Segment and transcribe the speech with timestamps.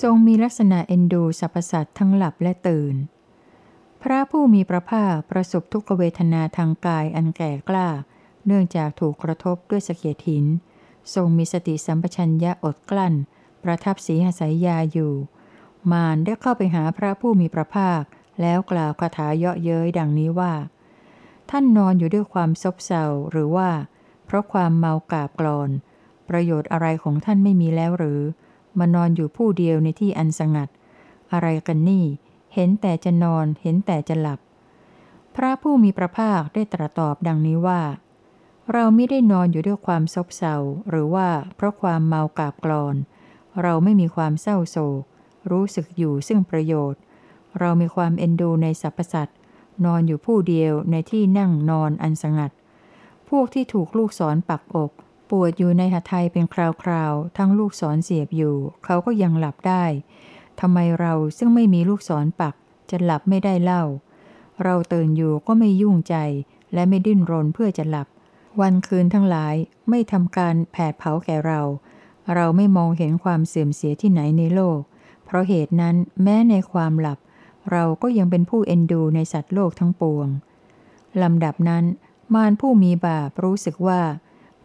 [0.00, 2.94] ทรงมีลักษณะเอ็นดูสรรพสัตว์ทั้งหลับและตื่น
[4.02, 7.88] พระผู้มีพระภาคประสบทุกขเวทนาทางกายอันแก่กล้า
[8.46, 10.46] เนื่องจากถูกกระทบด้วยสะเก็ดหิน
[11.14, 13.14] ทรงมีสติสัมปชัญญะอดกลั้น
[13.64, 15.12] ประทับสีหสายยาอยู่
[15.90, 18.02] มารได้เข้าไปหาพระผู้มีพระภาค
[18.40, 20.54] แล้วกล่าวคาถาเยาะเย้ยดังนี้ว่า
[21.50, 23.70] ท่านนอนอยู่ด้วยความซบเซาหรือว่า
[24.26, 25.70] เพราะความเมากาบกรอน
[26.28, 28.20] ประโยชน์อะไรของท่านไม่มีแล้วหรือ
[28.80, 30.68] มานอนอยู่ผู้เดียวในที่อันสงัด
[31.32, 32.04] อะไรกันนี่
[32.54, 34.38] เห็นแต่จะนอน เห็นแต่จะหลับ
[35.34, 37.82] พระผู้มีพระภาคได้ตรัสตอบดังนี้ว่า
[38.72, 40.54] เราไม่ได้นอนอยู่ด้วยความซบเซา
[40.90, 42.96] หรือว่าเพราะความเมากาบกรอน
[43.62, 45.02] เราไม่มีความเศร้าโศก
[45.50, 47.00] รู้สึกอยู่ซึ่งประโยชน์
[47.58, 49.36] เรามีความเอ็นดูในสรรพสัตว์
[49.84, 52.50] นอนอยู่ผู้เดียวในที่นั่งนอนอันสงัด
[53.28, 54.92] พวกที่ถูกลูกศรปักอก
[55.30, 56.44] ปวดอยู่ในหัตถยเป็น
[56.82, 59.84] คราวๆ ทั้งลูกศรเสียบอยู่ เขาก็ยังหลับได้
[60.60, 62.54] ทำไมเราซึ่งไม่มีลูกศรปัก
[62.90, 63.82] จะหลับไม่ได้เล่า
[64.64, 66.16] เราตื่นอยู่ก็ไม่ยุ่งใจ
[66.74, 68.08] และไม่ดิ้นรนเพื่อจะหลับ
[68.60, 69.54] วันคืนทั้งหลาย
[69.88, 71.60] ไม่ทำการแผดเผาแก่เรา
[72.34, 74.80] เราไม่มองเห็นความเสื่อมเสียที่ไหนในโลก
[75.24, 77.18] เพราะเหตุนั้นแม้ในความหลับ
[77.70, 80.28] เราก็ยังเป็นผู้เอ็นดูในสัตว์โลกทั้งปวง
[81.22, 81.84] ลำดับนั้น
[82.34, 84.00] มารผู้มีบาปรู้สึกว่า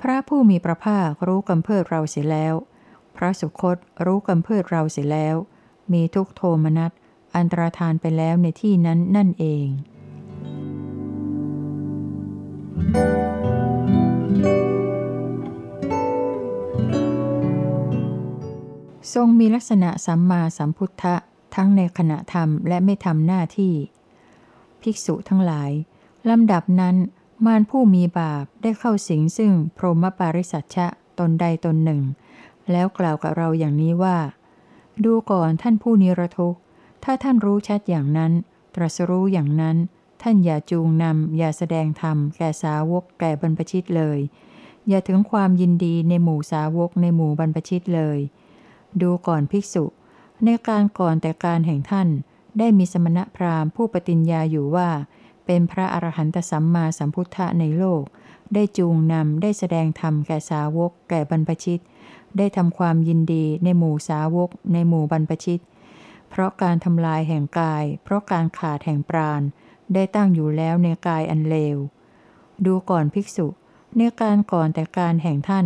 [0.08, 2.56] พระผู้มีพระภาครู้กำเพิดเราเสียแล้ว
[3.16, 5.36] พระสุคตรู้กำเพิดเราเสียแล้ว
[5.94, 6.92] มีทุกโทมนัส
[7.36, 9.68] อันตรธานไปแล้วในที่นั้นนั่นเอง
[19.14, 21.16] ทรงมีลักษณะสัมมาสัมพุทธะ
[21.56, 23.74] ทั้งในขณะทำและไม่ทำหน้าที่
[24.82, 25.72] ภิกษุทั้งหลาย
[26.30, 26.96] ลำดับนั้น
[27.46, 30.88] มารผู้มีบาปได้เข้าสิงซึ่งพรหมปาริสัชชะ
[31.20, 32.02] ตนใดตนหนึ่ง
[32.72, 34.18] แล้วกล่าวกับเราอย่างนี้ว่า
[35.06, 36.60] ดูก่อนท่านผู้นิรทุกข์
[37.04, 38.32] ถ้าท่านรู้ชัดอย่างนั้น
[38.76, 39.78] ตรัสรู้อย่างนั้น
[40.22, 44.20] ท่านอย่าจูงนำ อย่าแสดงธรรม แก่สาวกแก่บรรพชิตเลย
[44.88, 48.20] อย่าถึงความยินดีในหมู่สาวกในหมู่บรรพชิตเลย
[49.02, 49.86] ดูก่อนภิกษุ
[50.46, 52.08] ในการก่อนแต่การแห่งท่าน
[52.58, 54.90] ได้มีสมณพราหมณ์ผู้ปฏิญญาอยู่ว่า
[55.46, 58.04] เป็นพระอรหันตสัมมาสัมพุทธะในโลก
[58.54, 61.82] ได้จูงนำได้แสดงธรรมแก่สาวก แก่บรรพชิต
[62.38, 65.62] ได้ทำความยินดีในหมู่สาวก ในหมู่บรรพชิต
[66.30, 69.42] เพราะการทำลายแห่งกาย เพราะการขาดแห่งปราณ
[69.94, 71.78] ได้ตั้งอยู่แล้วในกายอันเลว
[72.66, 73.48] ดูก่อนภิกษุ
[73.98, 75.66] ในการก่อนแต่การแห่งท่าน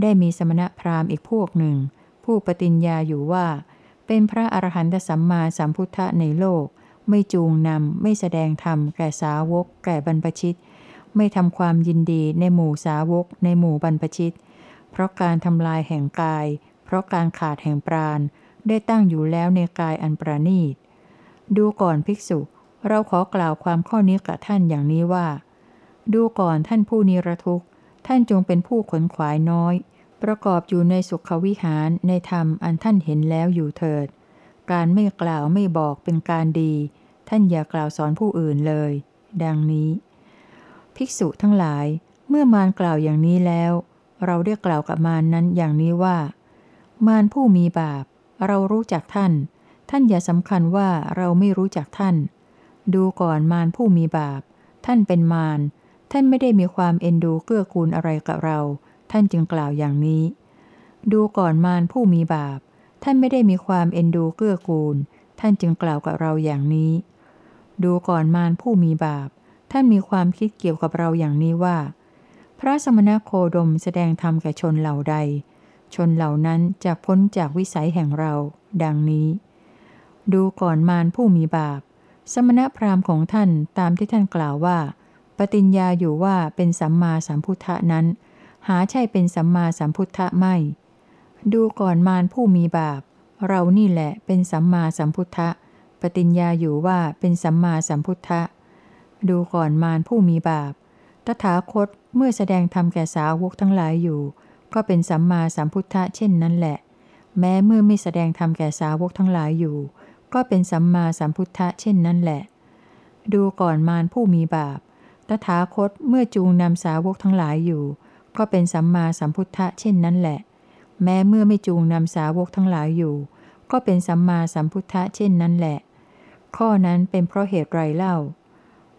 [0.00, 1.76] ได้มีสมณพราหมณ์อีกพวกหนึ่ง
[2.24, 3.46] ผู้ปฏิญญาอยู่ว่า
[4.06, 6.64] เป็นพระอรหันตสัมมาสัมพุทธะในโลก
[7.08, 10.56] ไม่จูงนำ ไม่แสดงธรรมแก่สาวก แก่บรรพชิต
[11.16, 14.34] ไม่ทำความยินดีในหมู่สาวก ในหมู่บรรพชิต
[14.90, 16.46] เพราะการทำลายแห่งกาย
[16.84, 18.20] เพราะการขาดแห่งปราณ
[18.68, 20.74] ได้ตั้งอยู่แล้วในกายอันประณีต
[21.56, 22.38] ดูก่อนภิกษุ
[22.88, 25.26] เราขอกล่าวความข้อนี้กับท่านอย่างนี้ว่า
[26.14, 27.66] ดูก่อนท่านผู้นิรทุกข์
[28.06, 29.74] ท่านจงเป็นผู้ขนขวายน้อย
[30.22, 34.06] ประกอบอยู่ในสุขวิหารในธรรมอันท่านเห็นแล้วอยู่เถิด
[34.70, 36.72] การไม่กล่าวไม่บอกเป็นการดี
[37.28, 38.92] ท่านอย่ากล่าวสอนผู้อื่นเลย
[39.44, 39.90] ดังนี้
[40.96, 41.86] ภิกษุทั้งหลาย
[42.28, 43.72] เมื่อมารกล่าวอย่างนี้แล้ว
[44.26, 46.18] เราได้กล่าวกับมารนั้นอย่างนี้ว่า
[47.06, 48.04] มารผู้มีบาป
[48.46, 49.32] เรารู้จักท่าน
[49.90, 52.16] ท่านอย่าสำคัญว่าเราไม่รู้จักท่าน
[52.94, 54.40] ดูก่อนมารผู้มีบาป
[54.86, 55.60] ท่านเป็นมาร
[56.12, 58.58] ท่านไม่ได้มีความเอ็นดูเกื้อกูลอะไรกับเรา
[59.10, 60.22] ท่านจึงกล่าวอย่างนี้
[61.12, 62.58] ดูก่อนมารผู้มีบาป
[63.02, 64.96] ท่านไม่ได้มีความเอ็นดูเกื้อกูล
[65.40, 66.92] ท่านจึงกล่าวกับเราอย่างนี้
[67.84, 69.28] ดูก่อนมารผู้มีบาป
[69.70, 71.78] ท่านมีความคิดเกี่ยวกับเราอย่างนี้ว่า
[72.58, 75.16] พระสมณโคดมแสดงธรรมแก่ชนเหล่าใด
[75.94, 78.32] ชนเหล่านั้นจะพ้นจากวิสัยแห่งเรา
[78.82, 79.28] ดังนี้
[80.32, 81.80] ดูก่อนมารผู้มีบาป
[82.32, 84.78] สมณพราหมณ์ของท่านตามที่ท่านกล่าวว่า
[85.38, 88.06] ปฏิญญาอยู่ว่าเป็นสัมมาสัมพุทธะนั้น
[88.68, 90.56] หาใช่เป็นสัมมาสัมพุทธะไม่
[91.52, 93.00] ดูก่อนมารผู้มีบาป
[93.46, 95.48] เรานี่แหละเป็นสัมมาสัมพุทธะ
[96.00, 98.42] ปฏิญญาอยู่ว่าเป็นสัมมาสัมพุทธะ
[99.28, 100.72] ดูก่อนมารผู้มีบาป
[101.26, 104.20] ตถาคตเมื่อแสดงธรรมแก่สาวกทั้งหลายอยู่
[104.74, 106.78] ก็เป็นสัมมาสัมพุทธะเช่นนั้นแหละ
[107.38, 109.76] แม้เมื่อไม่แสดงธรรมแก่สาวกทั้งหลายอยู่
[110.34, 112.42] ก็เป็นสัมมาสัมพุทธะเช่นนั้นแหละ
[113.32, 114.78] ดูก่อนมารผู้มีบาป
[115.28, 117.84] ตถาคตเมื่อจูงนำสาวกทั้งหลายอยู่
[118.36, 120.38] ก็เป็นสัมมาสัมพุทธะเช่นนั้นแหละ
[121.02, 123.16] แม้เมื่อไม่จูงนำสาวกทั้งหลายอยู่
[123.70, 125.78] ก็เป็นสัมมาสัมพุทธะเช่นนั้นแหละ
[126.56, 128.16] ข้อนั้นเป็นเพราะเหตุไรเล่า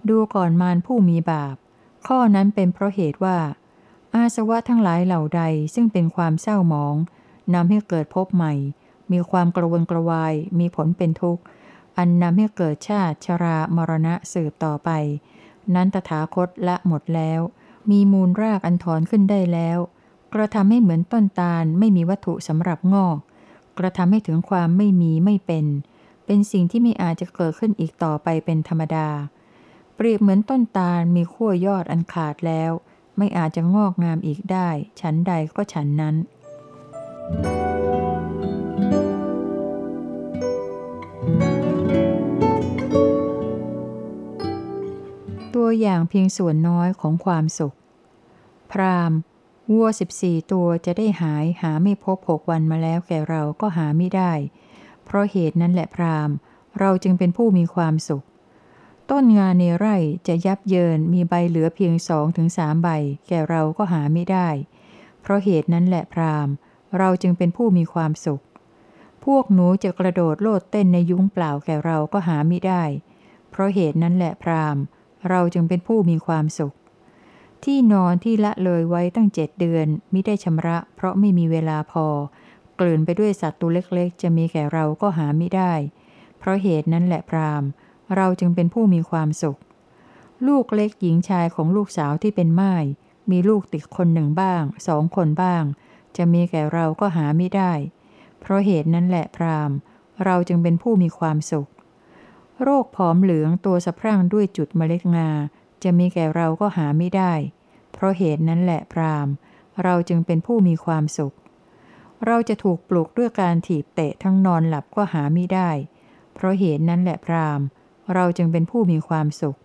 [0.10, 1.56] ดูก่อนมารผู้มีบาป
[2.08, 3.38] ข้อนั้นเป็นเพราะเหตุว่า
[4.16, 6.96] อาสวะทั้งหลายเหล่าใดซึ่งเป็นความเศร้าหมอง
[7.54, 8.54] นำให้เกิดพบใหม่
[9.12, 11.44] มีความกระวนกระวาย มีผลเป็นทุกข์
[11.98, 14.90] อันนำให้เกิดชาติชรามรณะสืบต่อไป
[15.76, 17.42] นั้นตถาคตละหมดแล้ว
[17.92, 19.80] มีมูลรากอันถอนขึ้นได้แล้ว
[20.34, 23.18] กระทำให้เหมือนต้นตาลไม่มีวัตถุสำหรับงอก
[23.80, 25.66] กระทำให้ถึงความไม่มีไม่เป็น
[26.26, 29.10] เป็นสิ่งที่ไม่อาจจะเกิดขึ้นอีกต่อไปเป็นธรรมดา
[29.96, 32.72] เปรียบเหมือนต้นตาลมีขั้วยอดอันขาดแล้ว
[33.18, 34.70] ไม่อาจจะงอกงามอีกได้
[35.00, 36.16] ฉันใดก็ฉันนั้น
[45.54, 47.76] ตัวอย่างเพียงส่วนน้อยของความสุข
[48.72, 49.12] พราม
[49.72, 54.32] วัวสิบสี่ตัวจะได้หายหาไม่พบหกวันมาแล้วแก่เราก็หาไม่ได้
[55.06, 56.30] เพราะเหตุนั้นแหละพราม
[56.80, 58.26] เราจึงเป็นผู้มีความสุข
[59.12, 62.90] ต้นงานในไร่จะยับเยินมีใบเหลือเพียงสองถึงสามใบ
[63.28, 64.50] แก่เราก็หาไม่ได้
[65.22, 66.48] เพราะเหตุนั้นแหละพราม
[66.98, 68.42] เราจึงเป็นผู้มีความสุข
[69.26, 72.84] พวกหนูจะกระโดดโลดเต้นในยุ้งเปล่าแก่เราก็หาไม่ได้
[73.50, 74.78] เพราะเหตุนั้นแหละพราม
[75.30, 76.74] เราจึงเป็นผู้มีความสุข
[77.64, 82.06] ที่นอนที่ละเลยไว้ตั้งเจ็ดเดือนมิได้ชำระ เพราะไม่มีเวลาพอ
[82.80, 85.74] กลืนไปด้วยสัตว์ตัวเล็กๆ จะมีแก่เราก็หาไม่ได้
[86.40, 87.64] เพราะเหตุนั้นแหละพราม
[88.16, 89.60] เราจึงเป็นผู้มีความสุข
[90.48, 92.76] ลูกเล็กหญิงชายของลูกสาวที่เป็นไม้
[93.32, 95.64] มีลูกติดคนหนึ่งบ้าง สองคนบ้าง
[96.18, 97.72] จะมีแก่เราก็หาไม่ได้
[98.40, 99.72] เพราะเหตุนั้นแหละพราม
[100.26, 101.70] เราจึงเป็นผู้มีความสุข
[102.64, 105.30] โรคผอมเหลืองตัวสะพรั่งด้วยจุดเมล็ดงา
[105.84, 107.34] จะมีแก่เราก็หาไม่ได้
[107.94, 109.28] เพราะเหตุนั้นแหละพราม
[109.84, 111.36] เราจึงเป็นผู้มีความสุข
[112.26, 115.70] เราจะถูกปลุกด้วยการถีบเตะทั้งนอนหลับก็หาไม่ได้
[116.34, 117.60] เพราะเหตุนั้นแหละพราม
[118.14, 119.58] เราจึงเป็นผู้มีความสุข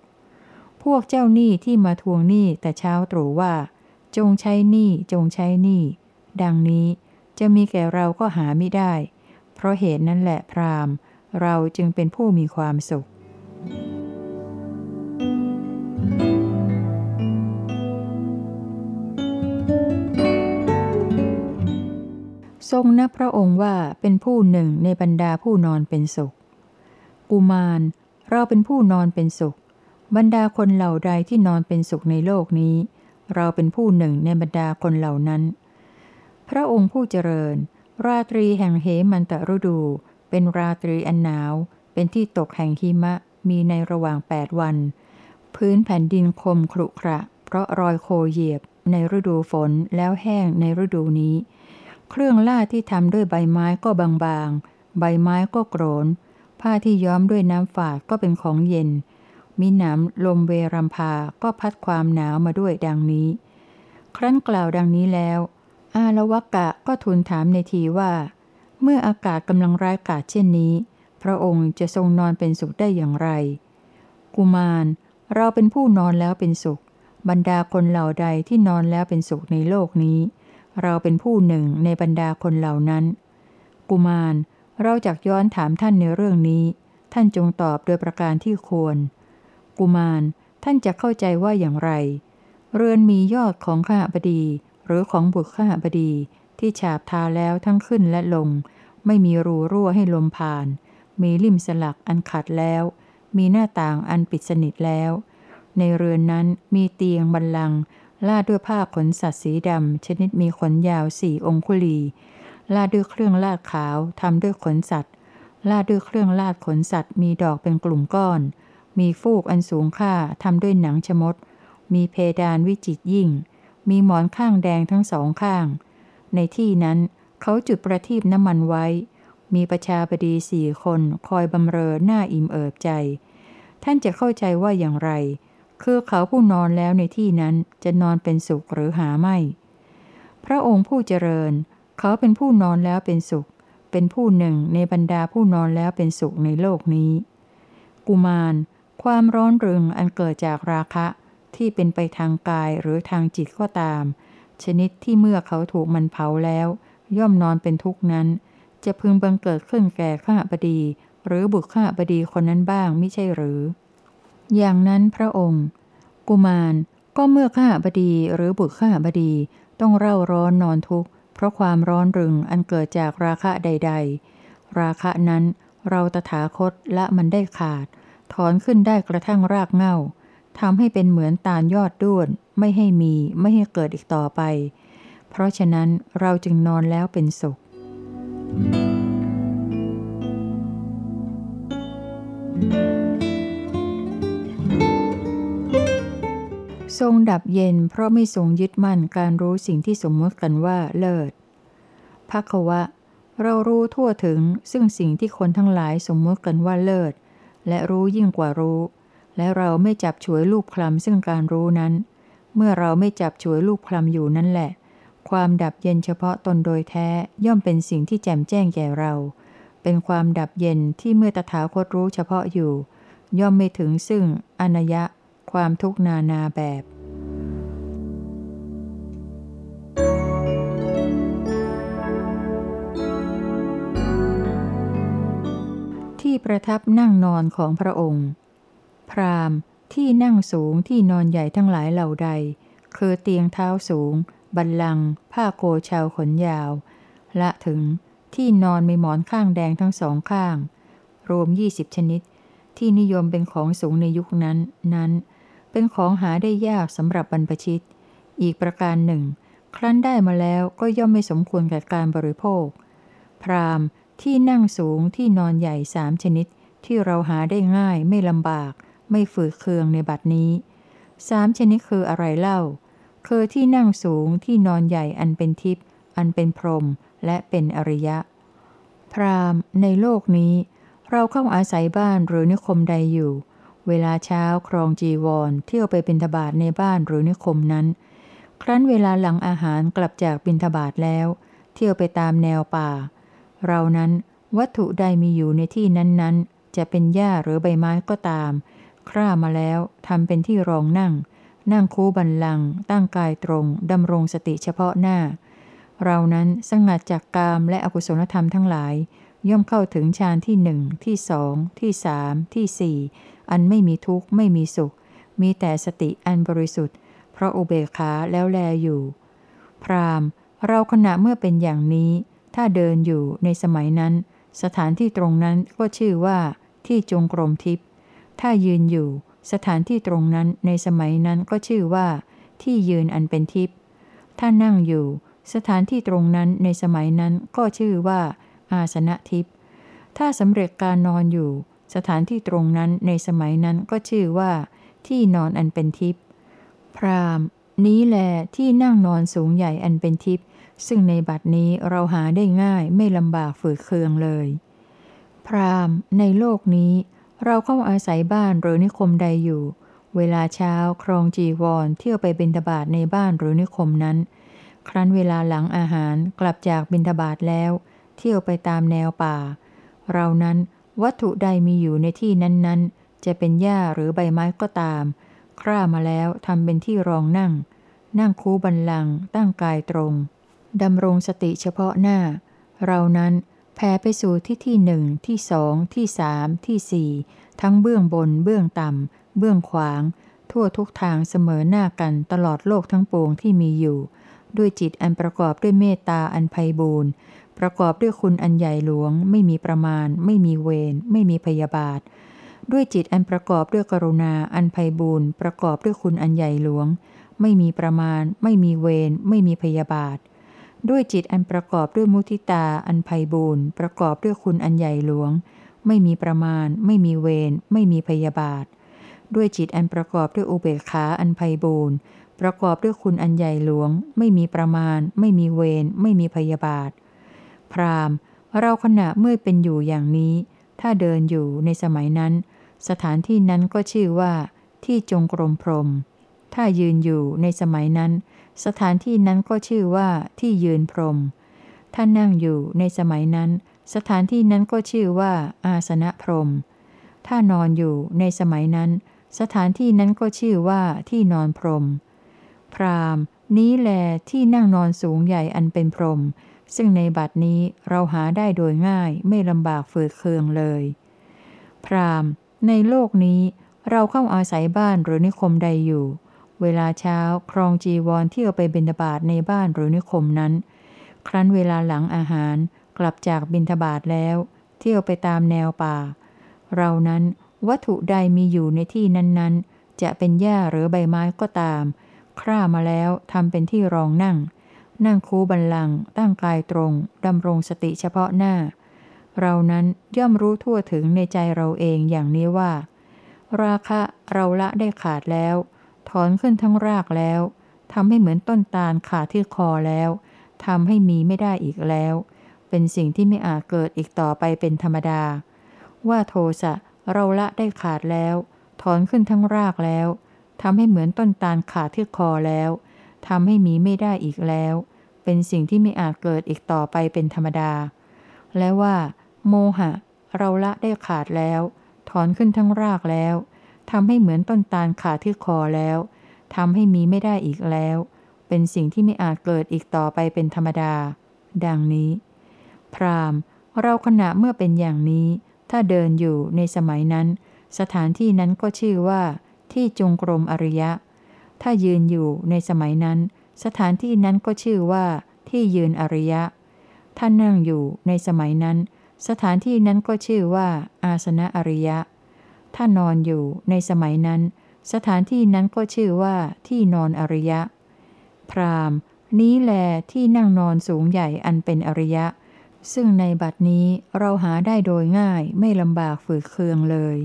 [0.82, 3.54] พวกเจ้าหนี้ที่มาทวงหนี้แต่เช้าตรู่ว่า
[4.16, 5.82] จงใช้หนี้จงใช้หนี้
[6.42, 6.86] ดังนี้
[7.38, 8.92] จะมีแก่เราก็หาไม่ได้
[9.54, 10.88] เพราะเหตุนั้นแหละพราม
[11.40, 13.06] เราจึงเป็นผู้มีความสุข
[22.70, 26.32] ทรงนับพระองค์ว่าเป็นผู้หนึ่งในบรรดาผู้นอนเป็นสุข
[27.30, 27.80] กุมาร
[28.30, 29.56] เราเป็นผู้นอนเป็นสุข
[30.16, 32.74] บรรดาคนเหล่าใดที่นอนเป็นสุขในโลกนี้
[33.34, 35.42] เราเป็นผู้หนึ่งในบรรดาคนเหล่านั้น
[36.48, 37.56] พระองค์ผู้เจริญ
[38.04, 39.78] ราตรีแห่งเหมันตะฤดู
[40.30, 41.52] เป็นราตรีอันหนาว
[41.92, 43.14] เป็นที่ตกแห่งหิมะ
[43.48, 44.76] มีในระหว่างแปดวัน
[45.56, 48.60] พื้นแผ่นดินคมครุขระ เพราะรอยโคเหยียบ
[48.90, 51.34] ในฤดูฝนแล้วแห้งในฤดูนี้
[52.10, 56.06] เครื่องล่าที่ทำด้วยใบไม้ก็บางๆ ใบไม้ก็โกรน
[56.60, 58.90] ผ้าที่ย้อมด้วยน้ำฝาดก็เป็นของเย็น
[59.60, 61.12] มีหนามลมเวรัมพา
[61.42, 63.28] ก็พัดความหนาวมาด้วยดังนี้
[64.16, 65.38] ครั้นกล่าวดังนี้แล้ว
[65.94, 68.12] อาละวกะก็ทูลถามในทีว่า
[68.82, 70.72] เมื่ออากาศกำลังร้ายกาจเช่นนี้
[71.22, 73.28] พระองค์จะทรงนอนเป็นสุขได้อย่างไร
[74.34, 74.86] กุมาร
[75.34, 76.80] เราเป็นผู้นอนแล้วเป็นสุข
[77.28, 80.18] บรรดาคนเหล่าใดที่นอนแล้วเป็นสุขในโลกนี้
[80.82, 83.04] เราเป็นผู้หนึ่งในบรรดาคนเหล่านั้น
[83.90, 84.34] กุมาร
[84.82, 86.64] เราจักย้อนถามท่านในเรื่องนี้
[87.12, 88.96] ท่านจงตอบโดยประการที่ควร
[89.78, 90.22] กุมาร
[90.64, 91.90] ท่านจะเข้าใจว่าอย่างไร
[92.74, 94.42] เรือนมียอดของข้าบดี
[94.86, 96.12] หรือของบุตรข้าบดี
[96.58, 98.48] ที่ฉาบทาแล้วทั้งขึ้นและลง
[99.06, 100.66] ไม่มีรูรั่วให้ลมผ่าน
[101.22, 102.82] มีริมสลักอันขัดแล้ว
[103.36, 105.10] มีหน้าต่างอันปิดสนิทแล้ว
[105.78, 107.72] ในเรือนนั้นมีเตียงบันลัง
[108.26, 111.98] ลาดด้วยผ้าขนสัตว์สีดำ ชนิดมีขนยาวสี่องคุลี
[112.74, 115.12] ลาดด้วยเครื่องลาดขาวทำด้วยขนสัตว์
[115.70, 118.40] ลาดด้วยเครื่องลาดขนสัตว์ มีดอกเป็นกลุ่มก้อน
[118.98, 121.34] มีฟูกอันสูงค่าทำด้วยหนังชมด
[121.94, 123.28] มีเพดานวิจิตยิ่ง
[123.88, 125.66] มีหมอนข้างแดงทั้งสองข้าง
[126.34, 126.98] ในที่นั้น
[127.40, 128.86] เขาจุดประทีปน้ำมันไว้
[129.54, 132.90] มีประชาบดีสี่คนคอยบำเรอหน้าอิ่มเอิบใจ
[133.82, 135.10] ท่านจะเข้าใจว่าอย่างไร
[135.82, 137.54] คือเขาผู้นอนแล้วในที่นั้น
[137.84, 139.36] จะนอนเป็นสุขหรือหาไม่
[140.44, 141.52] พระองค์ผู้เจริญ
[141.98, 143.46] เขาเป็นผู้นอนแล้วเป็นสุข
[143.90, 147.12] เป็นผู้หนึ่งในบรรดาผู้นอนแล้วเป็นสุขในโลกนี้
[148.06, 148.54] กุมาร
[149.02, 151.06] ความร้อนรึงอันเกิดจากราคะ
[151.56, 154.02] ที่เป็นไปทางกายหรือทางจิตก็ตาม
[154.62, 156.68] ชนิดที่เมื่อเขาถูกมันเผาแล้ว
[157.18, 158.26] ย่อมนอนเป็นทุกข์นั้น
[158.84, 160.80] จะพึงบังเกิดขึ้นแก่ข้าบดี
[161.26, 163.60] หรือบุตรข้าบดีคนนั้นบ้างไม่ใช่หรือ
[164.56, 165.64] อย่างนั้นพระองค์
[166.28, 166.74] กุมาร
[167.16, 169.32] ก็เมื่อข้าบดีหรือบุตรข้าบดี
[169.80, 173.92] ต้องเร่าร้อนนอนทุกข์ เพราะความร้อนรึงอันเกิดจากราคะใด
[174.34, 175.44] ๆ ราคะนั้น
[175.90, 177.86] เราตถาคตละมันได้ขาด
[178.32, 179.96] ถอนขึ้นได้กระทั่งรากเง่า
[180.60, 182.28] ทำให้เป็นเหมือนตาลยอดด้วน
[182.58, 184.40] ไม่ให้มีไม่ให้เกิดอีกต่อไป
[185.30, 185.88] เพราะฉะนั้น
[186.20, 187.56] เราจึงนอนแล้วเป็นสุข
[188.50, 188.87] Thank you.
[197.00, 201.30] ทรงดับเย็นเพราะไม่ทรงยึดมั่นการรู้สิ่งที่สมมติกันว่าเลิศ
[202.30, 202.82] ภควะ
[203.42, 204.40] เรารู้ทั่วถึง
[204.70, 207.12] ซึ่งสิ่งที่คนทั้งหลายสมมติกันว่าเลิศ
[207.68, 208.80] และรู้ยิ่งกว่ารู้
[209.36, 211.92] และเราไม่จับฉวยลูกคลำซึ่งการรู้นั้น
[212.56, 214.70] เมื่อเราไม่จับฉวยลูกคลำอยู่นั่นแหละ
[215.30, 217.08] ความดับเย็นเฉพาะตนโดยแท้
[217.44, 219.12] ย่อมเป็นสิ่งที่แจ่มแจ้งแก่เรา
[219.82, 222.72] เป็นความดับเย็นที่เมื่อตถาคตรู้เฉพาะอยู่
[223.40, 224.24] ย่อมไม่ถึงซึ่ง
[224.60, 225.02] อนยะ
[225.52, 226.82] ความทุกนานาแบบ
[236.20, 238.26] ที่ประทับนั่งนอนของพระองค์
[239.10, 239.52] พราม
[239.94, 242.28] ที่นั่งสูงที่นอนใหญ่ทั้งหลายเหล่าใด
[242.96, 244.12] คือเตียงเท้าสูง
[244.56, 244.98] บันลัง
[245.32, 246.70] ผ้าโกชาวขนยาว
[247.40, 247.80] ละถึง
[248.34, 250.56] ที่นอนมีหมอนข้างแดงทั้งสองข้าง
[251.30, 252.20] รวมยี่สิบชนิด
[252.76, 254.58] ที่นิยมเป็นของสูงในยุคนั้น
[254.94, 255.10] นั้น
[255.70, 257.82] เป็นของหาได้ยากสำหรับบรรพชิต
[258.40, 259.22] อีกประการหนึ่ง
[259.76, 262.64] ครั้นได้มาแล้วก็ย่อมไม่สมควรกับการบริโภค
[263.42, 263.80] พราม
[264.22, 266.46] ที่นั่งสูงที่นอนใหญ่สามชนิด
[266.84, 268.72] ที่เราหาได้ง่ายไม่ลำบาก
[269.10, 270.50] ไม่ฝืดเคืองในบัดนี้
[271.28, 272.60] สามชนิดคืออะไรเล่า
[273.26, 275.84] คือที่นั่งสูงที่นอนใหญ่อันเป็นทิพย์
[276.16, 276.84] อันเป็นพรหม
[277.24, 278.18] และเป็นอริยะ
[279.12, 280.54] พรามในโลกนี้
[281.10, 283.32] เราเข้าอาศัยบ้านหรือนิคมใดอยู่
[283.88, 287.86] เวลาเช้าครองจีวร เที่ยวไปบินทบาทในบ้านหรือนิคมนั้น
[288.62, 291.26] ครั้นเวลาหลังอาหารกลับจากบินทบาทแล้ว
[291.74, 292.90] เที่ยวไปตามแนวป่า
[293.66, 294.10] เรานั้น
[294.58, 298.52] วัตถุใดมีอยู่ในที่นั้นๆ จะเป็นหญ้าหรือใบไม้ก็ตาม
[299.10, 301.12] คร่ามาแล้วทำเป็นที่รองนั่ง
[301.72, 305.18] นั่งคูบันลัง ตั้งกายตรงดำรงสติเฉพาะหน้า
[306.04, 308.94] เรานั้นสงัดจากกามและอกุศลธรรมทั้งหลาย
[309.48, 312.98] ย่อมเข้าถึงฌานที่หนึ่งที่สองที่สามที่สี่
[313.50, 314.92] อันไม่มีทุกข์ไม่มีสุข
[315.40, 316.96] มีแต่สติอันบริสุทธิ์
[317.32, 319.00] เพราะอุเบกขาแล้วแลอยู่
[319.84, 320.22] พราม
[320.66, 322.10] เราขณะเมื่อเป็นอย่างนี้
[322.54, 324.14] ถ้าเดินอยู่ในสมัยนั้น
[324.62, 326.38] สถานที่ตรงนั้นก็ชื่อว่า
[326.86, 327.86] ที่จงกรมทิพย์
[328.40, 329.08] ถ้ายืนอยู่
[329.52, 332.06] สถานที่ตรงนั้นในสมัยนั้นก็ชื่อว่า
[332.62, 333.76] ที่ยืนอันเป็นทิพย์
[334.38, 335.06] ถ้านั่งอยู่
[335.54, 338.20] สถานที่ตรงนั้นในสมัยนั้นก็ชื่อว่า
[338.72, 339.52] อาสนะทิพย์
[340.16, 341.50] ถ้าสำเร็จการนอนอยู่
[341.94, 344.52] สถานที่ตรงนั้นในสมัยนั้นก็ชื่อว่า
[345.06, 346.22] ที่นอนอันเป็นทิพย์
[346.96, 347.40] พราม
[347.86, 348.16] นี้แล
[348.56, 350.46] ที่นั่งนอนสูงใหญ่อันเป็นทิพย์
[350.86, 354.46] ซึ่งในบัดนี้เราหาได้ง่ายไม่ลำบากฝืดเคืองเลย
[355.46, 356.92] พรามในโลกนี้
[357.44, 359.62] เราเข้าอาศัยบ้านหรือนิคมใดอยู่
[360.16, 364.16] เวลาเช้าครองจีวรเที่ยวไปบินทบาทในบ้านหรือนิคมนั้น
[364.88, 367.70] ครั้นเวลาหลังอาหารกลับจากบินทบาทแล้ว
[368.16, 369.36] เที่ยวไปตามแนวป่า
[370.12, 370.56] เรานั้น
[371.02, 375.04] วัตถุใดมีอยู่ในที่นั้นๆ จะเป็นหญ้าหรือใบไม้ก็ตาม
[375.60, 377.52] คร่ามาแล้วทำเป็นที่รองนั่ง
[378.18, 380.12] นั่งคูบันลัง ตั้งกายตรง
[380.82, 382.18] ดำรงสติเฉพาะหน้า
[382.86, 383.32] เรานั้น
[383.74, 387.10] แผ่ไปสู่ที่ที่หนึ่งที่สองที่สามที่สี่
[387.60, 390.02] ทั้งเบื้องบน เบื้องต่ำ เบื้องขวาง
[390.50, 393.98] ทั่วทุกทางเสมอหน้ากันตลอดโลกทั้งปวงที่มีอยู่
[394.58, 397.10] ด้วยจิตอันประกอบด้วยเมตตาอันไพบูรณ์
[397.58, 402.00] ประกอบด้วยคุณอันใหญ่หลวง ไม่มีประมาณ ไม่มีเวร ไม่มีพยาบาท
[402.72, 406.86] ด้วยจิตอันประกอบด้วยกรุณา อันไพบูรณ์ประกอบด้วยคุณอันใหญ่หลวง
[407.40, 410.18] ไม่มีประมาณ ไม่มีเวร ไม่มีพยาบาท
[410.88, 415.30] ด้วยจิตอันประกอบด้วยมุทิตา อันไพบูรณ์ประกอบด้วยคุณอันใหญ่หลวง
[415.86, 418.64] ไม่มีประมาณ ไม่มีเวร ไม่มีพยาบาท
[419.34, 421.96] ด้วยจิตอันประกอบด้วยอุเบกขา อันไพบูรณ์
[422.40, 426.90] ประกอบด้วยคุณอันใหญ่หลวง ไม่มีประมาณ ไม่มีเวร ไม่มีพยาบาท
[427.72, 428.16] พราหม์
[428.60, 430.34] เราขณะเมื่อเป็นอยู่อย่างนี้
[430.80, 432.32] ถ้าเดินอยู่ในสมัยนั้น
[432.88, 434.32] สถานที่นั้นก็ชื่อว่า
[434.84, 435.88] ที่จงกรมพรม
[436.54, 438.12] ถ้ายืนอยู่ในสมัยนั้น
[438.64, 440.08] สถานที่นั้นก็ชื่อว่า
[440.40, 441.18] ที่ยืนพรม
[441.94, 443.50] ถ้านั่งอยู่ในสมัยนั้น
[443.94, 445.32] สถานที่นั้นก็ชื่อว่า
[445.66, 446.48] อาสนะพรม
[447.26, 448.90] ถ้านอนอยู่ในสมัยนั้น
[449.38, 451.84] สถานที่นั้นก็ชื่อว่าที่นอนพรม
[452.74, 453.18] พราม
[453.56, 453.90] นี้แล
[454.30, 456.20] ที่นั่งนอนสูงใหญ่อันเป็นพรม
[456.76, 460.82] ซึ่งในบัดนี้เราหาได้โดยง่ายไม่ลำบากฝืดเคืองเลย
[461.84, 462.24] พราม
[462.68, 463.40] ในโลกนี้
[463.90, 466.06] เราเข้าอาศัยบ้านหรือนิคมใดอยู่
[466.60, 467.18] เวลาเช้า
[467.50, 470.52] ครองจีวรเที่ยวไปบินทบาทในบ้านหรือนิคมนั้น
[471.28, 472.56] ครั้นเวลาหลังอาหาร
[472.98, 474.36] กลับจากบินทบาทแล้ว
[474.78, 475.96] เที่ยวไปตามแนวป่า
[476.76, 477.22] เรานั้น
[477.68, 481.82] วัตถุใดมีอยู่ในที่นั้นๆ จะเป็นหญ้าหรือใบไม้ก็ตาม
[482.40, 484.36] คร่ามาแล้วทำเป็นที่รองนั่ง
[485.06, 486.92] นั่งคูบันลัง ตั้งกายตรง
[487.26, 488.54] ดำรงสติเฉพาะหน้า
[489.40, 489.84] เรานั้น
[490.16, 492.72] ย่อมรู้ทั่วถึงในใจเราเองอย่างนี้ว่า
[493.62, 494.00] ราคะ
[494.32, 495.56] เราละได้ขาดแล้ว
[496.08, 497.40] ถอนขึ้นทั้งรากแล้ว
[497.92, 500.10] ทำให้เหมือนต้นตาลขาดที่คอแล้ว
[500.66, 502.14] ทำให้มีไม่ได้อีกแล้ว
[502.68, 505.22] เป็นสิ่งที่ไม่อาจเกิดอีกต่อไปเป็นธรรมดา
[506.08, 506.72] ว่าโทสะ
[507.12, 508.34] เราละได้ขาดแล้ว
[508.82, 510.08] ถอนขึ้นทั้งรากแล้ว
[510.62, 512.70] ทำให้เหมือนต้นตาลขาดที่คอแล้ว
[513.28, 514.74] ทำให้มีไม่ได้อีกแล้ว
[515.24, 517.72] เป็นสิ่งที่ไม่อาจเกิดอีกต่อไปเป็นธรรมดา
[518.58, 518.96] และว่า
[519.48, 519.90] โมหะ
[520.36, 521.60] เราละได้ขาดแล้ว
[522.10, 523.34] ถอนขึ้นทั้งรากแล้ว
[523.90, 525.98] ทำให้เหมือนต้นตาลขาดที่คอแล้ว
[526.56, 527.96] ทำให้มีไม่ได้อีกแล้ว
[528.48, 530.94] เป็นสิ่งที่ไม่อาจเกิดอีกต่อไปเป็นธรรมดา
[531.64, 532.10] ดังนี้
[532.94, 533.34] พราม
[533.82, 535.28] เราขณะเมื่อเป็นอย่างนี้
[535.70, 537.26] ถ้าเดินอยู่ในสมัยนั้น
[537.78, 539.22] สถานที่นั้นก็ชื่อว่า
[539.72, 540.90] ที่จงกรมอริยะ
[541.62, 543.18] ถ้ายืนอยู่ในสมัยนั้น
[543.64, 545.04] สถานที่นั้นก็ชื่อว่า
[545.48, 546.42] ที่ยืนอริยะ
[547.18, 548.76] ถ้านั่งอยู่ในสมัยนั้น
[549.28, 550.68] สถานที่นั้นก็ชื่อว่า
[551.04, 551.98] อาสนะอริยะ
[552.74, 554.40] ถ้านอนอยู่ในสมัยนั้น
[554.92, 556.36] สถานที่นั้นก็ชื่อว่า
[556.68, 557.60] ที่นอนอริยะ
[558.50, 558.92] พราม
[559.38, 559.72] นี้แล
[560.12, 562.26] ที่นั่งนอนสูงใหญ่อันเป็นอริยะ
[562.92, 563.86] ซึ่งในบัดนี้
[564.18, 567.16] เราหาได้โดยง่ายไม่ลำบากฝืดเคืองเลย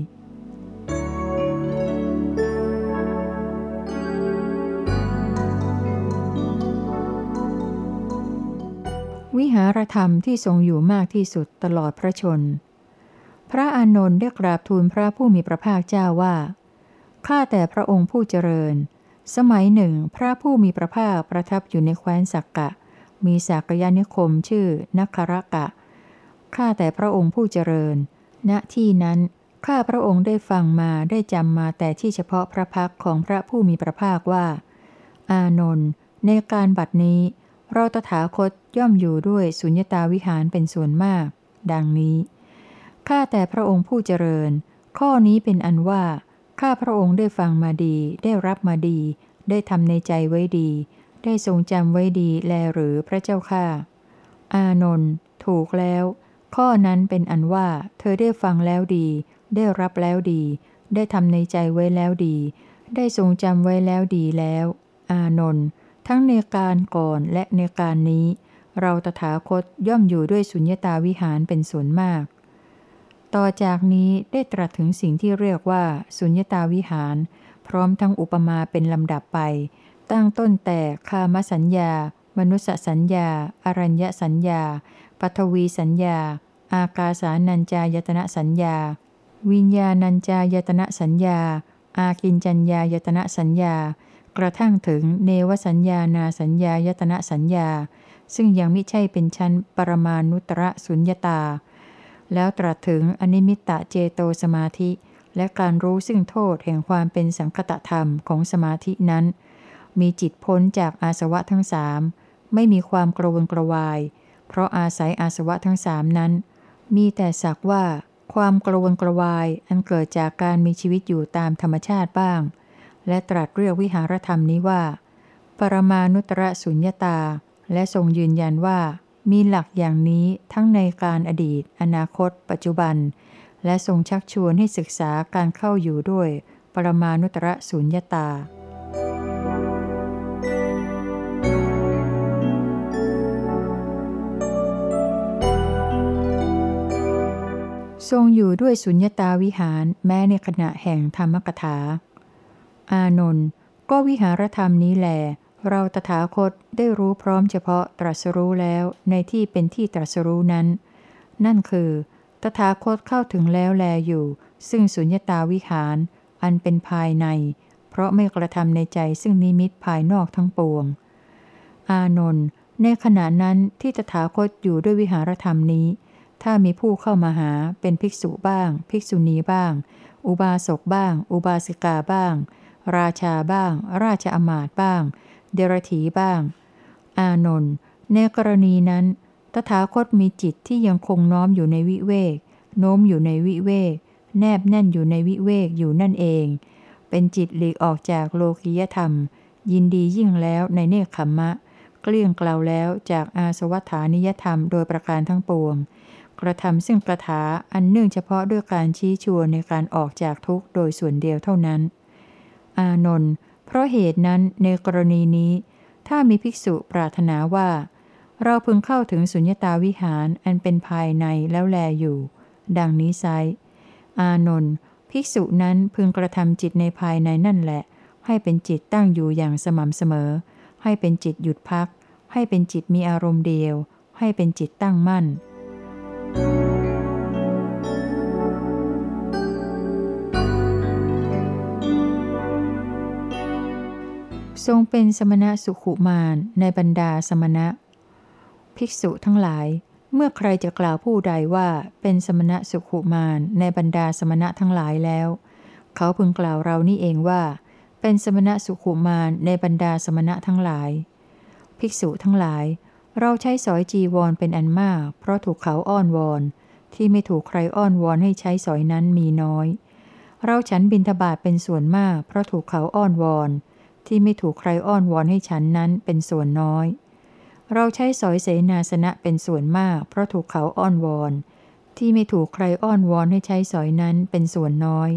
[9.36, 12.40] วิหารธรรมที่ทรงอยู่มากที่สุดตลอดพระชน
[13.50, 16.36] พระอานนท์ได้กราบทูลพระผู้มีพระภาคเจ้าว่า
[17.26, 18.74] ข้าแต่พระองค์ผู้เจริญ
[19.36, 22.68] สมัยหนึ่ง พระผู้มีพระภาคประทับอยู่ในแคว้นสักกะ
[23.26, 24.66] มีสักยานิคมชื่อ
[24.98, 25.66] นักรกะ
[26.56, 27.96] ข้าแต่พระองค์ผู้เจริญ
[28.50, 29.18] ณ ที่นั้น
[29.66, 34.46] ข้าพระองค์ได้ฟังมาได้จำมาแต่ที่เฉพาะพระพักของพระผู้มีพระภาคว่า
[35.30, 35.88] อานนท์
[36.26, 37.20] ในการบัดนี้
[37.74, 41.26] เราตถาคตย่อมอยู่ด้วยสุญญตาวิหารเป็นส่วนมาก
[41.72, 42.16] ดังนี้
[43.08, 44.50] ข้าแต่พระองค์ผู้เจริญ
[44.98, 46.04] ข้อนี้เป็นอันว่า
[46.60, 48.98] ข้าพระองค์ได้ฟังมาดี ได้รับมาดี
[49.50, 50.70] ได้ทำในใจไว้ดี
[51.24, 53.64] ได้ทรงจำไว้ดีแลหรือพระเจ้าข้า
[54.54, 55.10] อานนท์
[55.44, 56.04] ถูกแล้ว
[56.56, 59.06] ข้อนั้นเป็นอันว่า เธอได้ฟังแล้วดี
[59.54, 60.42] ได้รับแล้วดี
[60.94, 62.36] ได้ทำในใจไว้แล้วดี
[62.96, 64.66] ได้ทรงจำไว้แล้วดีแล้ว
[65.10, 65.66] อานนท์
[66.06, 68.26] ทั้งในการก่อนและในการนี้
[68.80, 72.24] เราตถาคตย่อมอยู่ด้วยสุญญตาวิหารเป็นส่วนมาก
[73.34, 75.84] ต่อจากนี้ได้ตรัสถึงสิ่งที่เรียกว่า
[76.18, 77.16] สุญญตาวิหาร
[77.66, 79.38] พร้อมทั้งอุปมาเป็นลำดับไป
[80.10, 81.92] ตั้งต้นแต่คามสัญญา
[82.38, 83.28] มนุสสัญญา
[83.64, 84.62] อรัญญสัญญา
[85.20, 86.18] ปัทวีสัญญา
[86.74, 88.76] อากาสานัญจายตนะสัญญา
[89.50, 91.38] วิญญาณัญจายตนะสัญญา
[91.98, 93.74] อากินจัญญายตนะสัญญา
[94.38, 97.70] กระทั่งถึงเนวสัญญานาสัญญายตนะสัญญา
[98.34, 101.40] ซึ่งยังไม่ใช่เป็นชั้นปรมาณุตระสุญญตา
[102.34, 104.90] แล้วตรัสถึงอนิมิตตเจโตสมาธิ
[105.36, 109.24] และการรู้ซึ่งโทษแห่งความเป็นสังคตธรรมของสมาธินั้น
[110.00, 112.00] มีจิตพ้นจากอาสวะทั้งสาม
[112.54, 114.00] ไม่มีความกระวนกระวาย
[114.48, 116.32] เพราะอาศัยอาสวะทั้งสามนั้น
[116.96, 117.84] มีแต่สักว่า
[118.34, 122.40] ความกระวนกระวายอันเกิดจากการมีชีวิตอยู่ตามธรรมชาติบ้าง
[123.08, 124.82] และตรัสเรียกวิหารธรรมนี้ว่า
[125.58, 127.18] ปรมานุตระสุญญาตา
[127.72, 128.78] และทรงยืนยันว่า
[129.30, 132.96] มีหลักอย่างนี้ทั้งในการอดีต อนาคต ปัจจุบัน
[133.64, 136.28] และทรงชักชวนให้ศึกษาการเข้าอยู่ด้วย
[136.74, 138.28] ปรมานุตระสุญญาตา
[148.10, 151.76] ทรงอยู่ด้วยสุญญตาวิหารแม้ในขณะแห่งธรรมกถา
[152.92, 153.46] อานนท์
[153.90, 155.08] ก็วิหารธรรมนี้แหล
[155.68, 160.66] เราตถาคตได้รู้พร้อมเฉพาะตรัสรู้แล้วในที่เป็นที่ตรัสรู้นั้น
[161.44, 161.90] นั่นคือ
[162.42, 164.24] ตถาคตเข้าถึงแล้วแลอยู่
[164.68, 165.96] ซึ่งสุญญตาวิหาร
[166.42, 167.26] อันเป็นภายใน
[167.90, 170.84] เพราะไม่กระทำในใจซึ่งนิมิตภายนอกทั้งปวง
[171.90, 172.46] อานนท์
[172.82, 175.86] ในขณะนั้นที่ตถาคตอยู่ด้วยวิหารธรรมนี้
[176.42, 179.72] ถ้ามีผู้เข้ามาหาเป็นภิกษุบ้าง ภิกษุณีบ้าง
[180.26, 182.34] อุบาสกบ้าง อุบาสิกาบ้าง
[182.96, 185.02] ราชาบ้าง ราชอมาตบ้าง
[185.54, 186.40] เดรถีบ้าง
[187.18, 187.72] อานนท์
[188.12, 189.04] ในกรณีนั้น
[189.54, 192.36] ตถาคตมีจิตที่ยังคงน้อมอยู่ในวิเวก
[192.78, 193.94] โน้มอยู่ในวิเวก
[194.38, 196.46] แนบแน่นอยู่ในวิเวกอยู่นั่นเอง
[197.08, 199.12] เป็นจิตหลีกออกจากโลกิยธรรม
[199.72, 201.50] ยินดียิ่งแล้วในเนคขมมะ
[202.02, 205.76] เกลี้ยงกล่าวแล้วจากอาสวัฏานิยธรรมโดยประการทั้งปวง
[206.40, 207.42] กระทำซึ่งกระถา
[207.72, 211.80] อันเนื่องเฉพาะด้วยการชี้ชวนในการออกจากทุกข์โดยส่วนเดียวเท่านั้น
[212.78, 213.32] อานนท์
[213.66, 215.52] เพราะเหตุนั้นในกรณีนี้
[216.08, 217.70] ถ้ามีภิกษุปรารถนาว่า
[218.44, 222.18] เราพึงเข้าถึงสุญญตาวิหารอันเป็นภายในแล้วแลอยู่
[222.78, 223.24] ดังนี้ไซ
[224.20, 224.72] อานนท์
[225.10, 227.82] ภิกษุนั้นพึงกระทำจิตในภายในนั่นแหละ
[228.26, 230.30] ให้เป็นจิตตั้งอยู่อย่างสม่ำเสมอ
[230.82, 231.88] ให้เป็นจิตหยุดพัก
[232.32, 233.74] ให้เป็นจิตมีอารมณ์เดียว
[234.18, 235.24] ให้เป็นจิตตั้งมั่น
[244.66, 247.66] ทรงเป็นสมณะสุขุมารในบรรดาสมณะ
[248.76, 249.66] ภิกษุทั้งหลาย
[250.14, 251.68] เมื่อใครจะกล่าวผู้ใดว่า
[252.00, 255.28] เป็นสมณะสุขุมารในบรรดาสมณะทั้งหลายแล้ว
[255.96, 257.42] เขาพึงกล่าวเรานี่เองว่า
[258.00, 260.90] เป็นสมณะสุขุมารในบรรดาสมณะทั้งหลาย
[261.78, 262.64] ภิกษุทั้งหลาย
[263.20, 266.42] เราใช้สอยจีวรเป็นอันมาก เพราะถูกเขาอ้อนวอน
[266.94, 269.66] ที่ไม่ถูกใครอ้อนวอนให้ใช้สอยนั้นมีน้อย
[270.44, 273.50] เราฉันบินทบาทเป็นส่วนมาก เพราะถูกเขาอ้อนวอน
[274.06, 276.86] ที่ไม่ถูกใครอ้อนวอนให้ฉันนั้นเป็นส่วนน้อย
[277.74, 281.32] เราใช้สอยเสนาสนะเป็นส่วนมาก เพราะถูกเขาอ้อนวอน
[281.96, 285.10] ที่ไม่ถูกใครอ้อนวอนให้ใช้สอยนั้นเป็นส่วนน้อย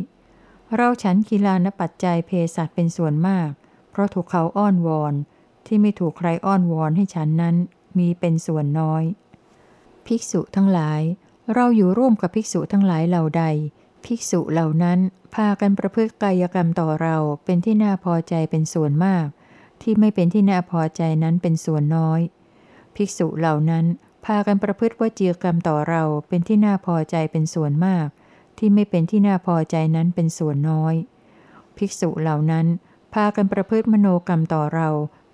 [0.76, 3.50] เราฉันกีฬานปัจจัยเพสัตเป็นส่วนมาก
[3.92, 5.14] เพราะถูกเขาอ้อนวอน
[5.66, 7.56] ที่ไม่ถูกใครอ้อนวอนให้ฉันนั้น
[7.98, 9.04] มีเป็นส่วนน้อย
[10.06, 11.02] ภิกษุทั้งหลาย
[11.54, 13.44] เราอยู่ร่วมกับภิกษุทั้งหลายเหล่าใด
[14.06, 15.00] ภิกษุเหล่านั้น
[15.36, 19.26] พากันประพฤติกายกรรมต่อเราเป็นที่น่าพอใจเป็นส่วนมาก
[19.82, 22.22] ที่ไม่เป็นที่น่าพอใจนั้นเป็นส่วนน้อย
[22.96, 23.86] ภิกษุเหล่านั้น
[24.26, 28.08] พากันประพฤติวจีกรรมต่อเราเป็นที่น่าพอใจเป็นส่วนมาก
[28.58, 30.96] ที่ไม่เป็นที่น่าพอใจนั้นเป็นส่วนน้อย
[31.78, 32.66] ภิกษุเหล่านั้น
[33.14, 34.90] พากันประพฤติมโนกรรมต่อเรา